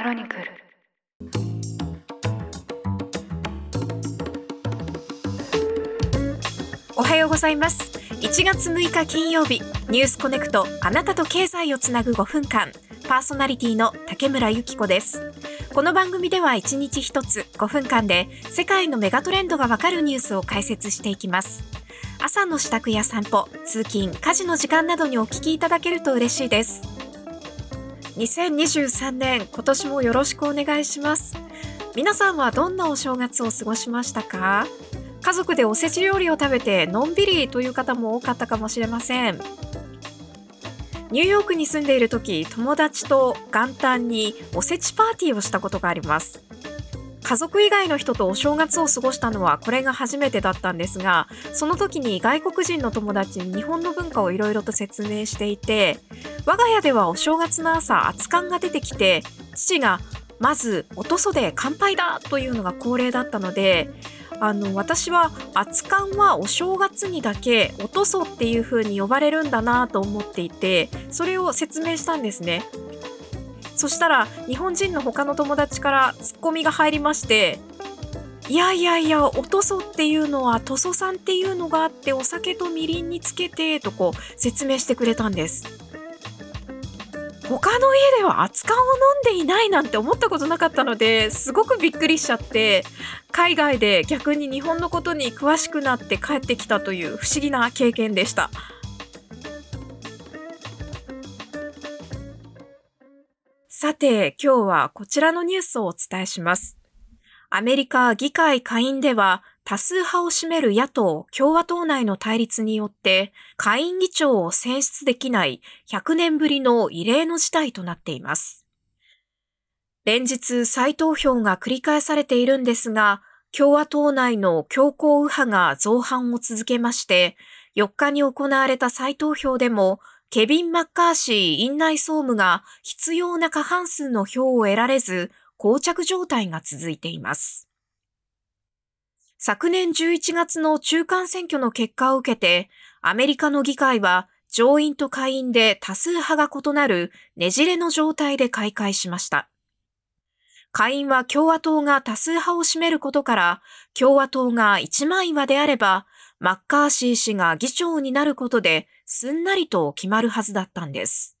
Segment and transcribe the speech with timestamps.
[0.00, 0.44] クロニクル。
[6.96, 7.98] おはようございます。
[8.22, 9.60] 1月6日金曜日
[9.90, 12.72] ニュースコネクトあなたと経済をつなぐ5分間。
[13.10, 15.34] パーソナリティの竹村由紀子です。
[15.74, 21.62] この番組では1日1つ5分間で世界のメガトレンドがわかるニュースを解説していきます。
[22.22, 26.99] 朝の支度や散歩通勤家事の時間などにお聞きいただけると嬉しいです。
[28.16, 31.36] 2023年今年もよろしくお願いします。
[31.94, 34.66] 皆さんはどんなお正月を過ごしましたか？
[35.22, 39.40] 家族でおせち料理を食べてのんびりという方も多かったかもしれません。
[41.10, 46.42] ニューヨークに住んでいる時友達と元旦におせちパーティーをしたことがあります。
[47.22, 55.98] 家族以外の人とお正月を過ごしたのはこれが初めてだったんですがその時に外国人の友達に日本の文化をいろいろと説明していて
[56.46, 59.22] 我が家ではお正月の朝熱燗が出てきて
[59.54, 60.00] 父が
[60.38, 63.90] まずおとそで乾杯だというのが恒例だったので
[64.40, 72.62] あの私は熱燗はお正月にだけおとそっていう風に呼ばれるんだなと思っていてそれを説明したんですね。
[73.80, 77.58] そしたら日本人の他の友達からツッコミが入りまして
[78.50, 85.62] いやいやいや、おとそっていうのは、とそさんっていうのがあって、お酒とみりんにつけて、とこう説明してくれたんです。
[87.48, 88.76] 他の家では熱燗を
[89.30, 92.84] 飲んでいないなんて思ったことなかったのですごくびっくりしちゃって
[93.32, 98.50] 海外で逆に日本のことに詳しくなって帰ってきたという不思議な経験でした。
[103.82, 106.76] さて、今日はこちらのニュースをお伝えします。
[107.48, 118.66] アメリカ議会下院では多数派を占める野党・共和党内の対立によって下院議長を選出できない100年ぶりの異例の事態となっています。
[120.04, 127.38] 連日再投票が繰り返されているんですが、共和党内の強硬右派が造反を続けまして、
[127.76, 130.00] 4日に行われた再投票でも
[130.30, 137.68] ケビン・マッカーシー院内総務が必要な過半数の票を得られず、膠着状態が続いています。
[139.38, 142.70] 昨年11月の中間選挙の結果を受けて、
[143.00, 149.48] アメリカの議会は上院と下院で多数派が異なるねじれの状態で開会しました。
[150.72, 153.62] 下院は共和党が多数派を占めることから、
[153.98, 156.06] 共和党が一枚岩であれば、
[156.40, 161.36] マッカーシー氏が議長になることですんなりと決まるはずだったんです。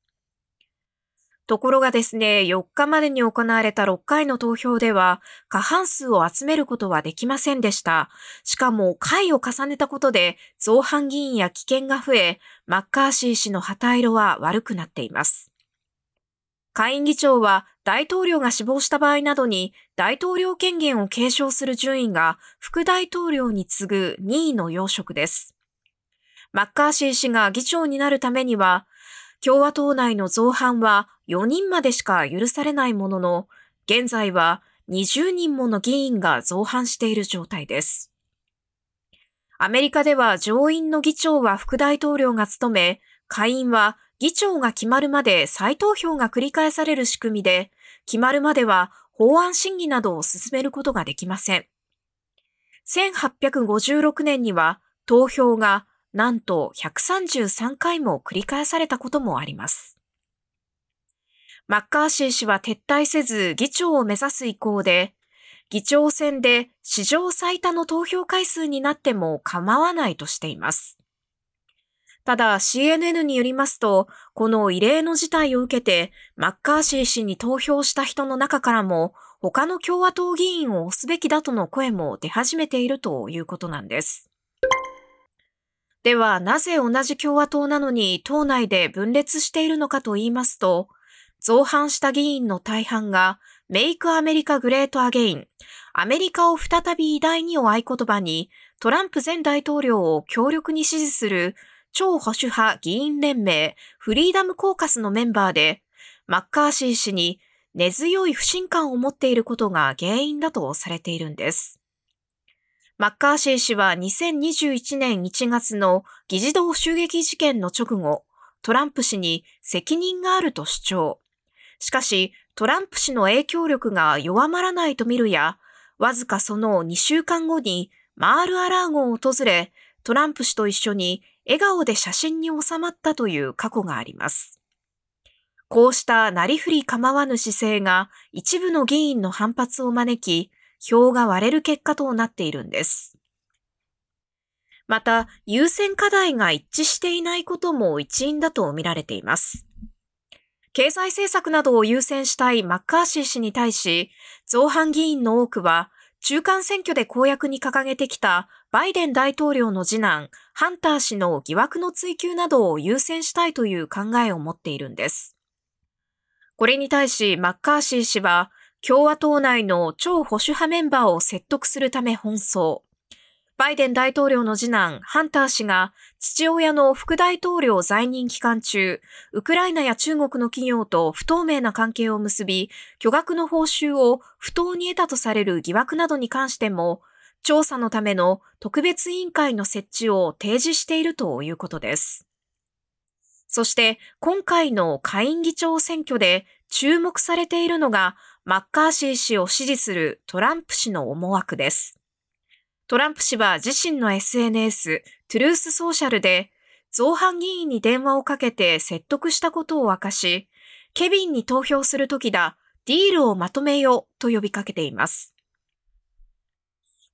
[1.46, 8.08] ところがですね、4日までに行われた6回の投票では、過半数を集めることはできませんでした。
[8.44, 15.50] しかも、回を重ねたことで、造反議員や危険が増え、マッカーシー氏の旗色は悪くなっています。
[16.72, 25.56] 下院議長は大統領が死亡した場合などに大統領権限を継承する順位が副大統領に次ぐ2位の要職です。
[26.52, 28.86] マッカーシー氏が議長になるためには、
[29.44, 33.48] 共和党内の造反は4人までしか許されないものの、
[33.86, 38.12] 現在は20人もの議員が造反している状態です。
[39.58, 47.72] アメリカでは上院の議長は副大統領が務め、下院は議長が決まるまで再投票が繰り返される仕組みで、
[48.10, 51.66] 決まるまでは法案審議などを進めることができません。
[52.88, 60.00] 1856年には投票がなんと133回も繰り返されたこともあります。
[61.68, 65.14] マッカーシー氏は撤退せず議長を目指す意向で、
[65.68, 70.99] 議長選で史上最多の投票回数になっても構わないとしています。
[72.30, 84.30] ただ CNN によりますと、この異例の事態を受けて、マッカーシー氏に投票した人の中からも、他の共和党議員を推すべきだとの声も出始めているということなんです。
[86.04, 90.86] では、なぜ同じ共和党なのに党内で分裂しているのかと言いますと、
[91.40, 95.48] 造反した議員の大半が、メイクアメリカグレートアゲイン、
[95.94, 98.50] アメリカを再び偉大にを合言葉に、
[98.80, 101.56] トランプ前大統領を強力に支持する
[101.92, 105.82] 超保守派議員連盟フリーダムコーカスのメンバーで、
[106.26, 107.40] マッカーシー氏に
[107.74, 111.80] 根強い不信感を持っていることが原因だとされているんです。
[112.98, 118.24] マッカーシー氏は2021年1月の議事堂襲撃事件の直後、
[118.62, 121.20] トランプ氏に責任があると主張。
[121.78, 125.56] しかし、トランプ氏の影響力が弱まらないと見るや、
[125.96, 129.72] わずかその2週間後にマール・アラーゴを訪れ、
[130.04, 134.60] トランプ氏と一緒に笑顔で写真に収まったという過去があります。
[135.66, 143.18] こうしたなりふり構わぬ姿勢が一部の議員の反発を招き、票が割れる結果となっているんです。
[144.86, 149.66] また、優先課題が一致していないことも一因だと見られています。
[150.72, 154.12] 経済政策などを優先したいマッカーシー氏に対し、
[154.46, 165.36] 造反議員の多くは、中間選挙で公約に掲げてきたバイデン大統領の次男、ハンター氏の疑惑の追及などを優先したいという考えを持っているんです。
[166.56, 168.50] これに対しマッカーシー氏は、
[168.86, 172.82] 共和党内の超保守派メンバーを説得するため奔走。
[173.60, 179.02] バイデン大統領の次男、ハンター氏が、父親の副大統領在任期間中、
[179.32, 187.02] ウクライナや中国の企業と不透明な関係を結び、巨額の報酬を不当に得たとされる疑惑などに関しても、
[187.42, 192.26] 調査のための特別委員会の設置を提示しているということです。
[193.46, 198.16] そして、今回の下院議長選挙で注目されているのが、
[198.46, 201.99] マッカーシー氏を支持するトランプ氏の思惑です。
[202.90, 206.50] トランプ氏は自身の SNS、トゥルースソーシャルで、
[206.90, 210.48] 造反議員に電話をかけて説得したことを明かし、
[210.92, 212.56] ケビンに投票するときだ、
[212.86, 215.36] ディールをまとめようと呼びかけています。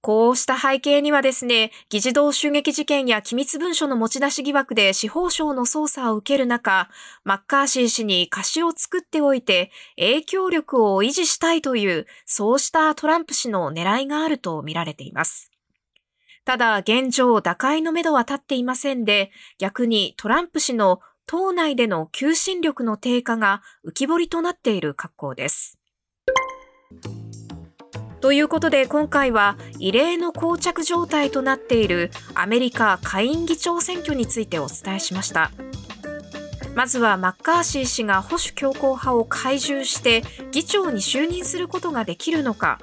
[0.00, 6.88] こうした背景にはですね、議事堂襲撃事件や機密文書の持ち出し疑惑で司法省の捜査を受ける中、
[7.22, 15.52] マッカーシー氏に貸しを作っておいて影響力を維持したいという、そうしたトランプ氏の狙いがあると見られています。
[16.46, 25.76] ただ現状打開のめどは立っていませんで、逆にトランプ氏の党内での求心力の低下が浮き彫りとなっている格好です。
[28.20, 35.50] ということで今回は異例の膠着状態となっているアメリカ下院議長選挙についてお伝えしました。
[36.76, 40.22] まずはマッカーシー氏が保守強硬派を懐柔して
[40.52, 42.78] 議長に就任することができるのか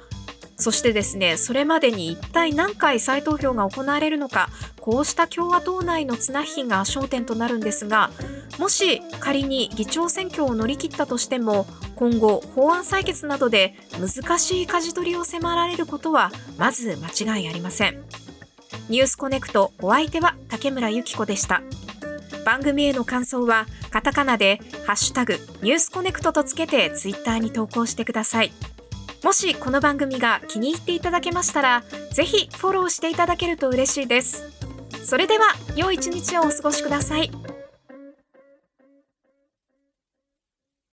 [0.56, 4.48] そしてですね、それまでに一体何回再投票が行われるのか、
[4.80, 8.10] こうした共和党内の綱引きが焦点となるんですが、
[8.58, 11.66] もし仮に議長選挙を乗り切ったとしても、
[11.96, 18.02] 今後法案採決などで難しい舵取りを迫られることはまず間違いありません。
[18.88, 21.62] ニュースコネクトお相手は竹村由紀子でした。
[22.44, 28.52] 番組への感想はカタカナでハッシュタグニュースコネクトとつけてツイッターに投稿してください。
[29.24, 31.82] もしこの番組が気に入っていただけましたら、
[32.12, 34.52] ぜひフォローしていただけると嬉しいです。
[35.02, 37.30] それでは、良い一日をお過ごしください。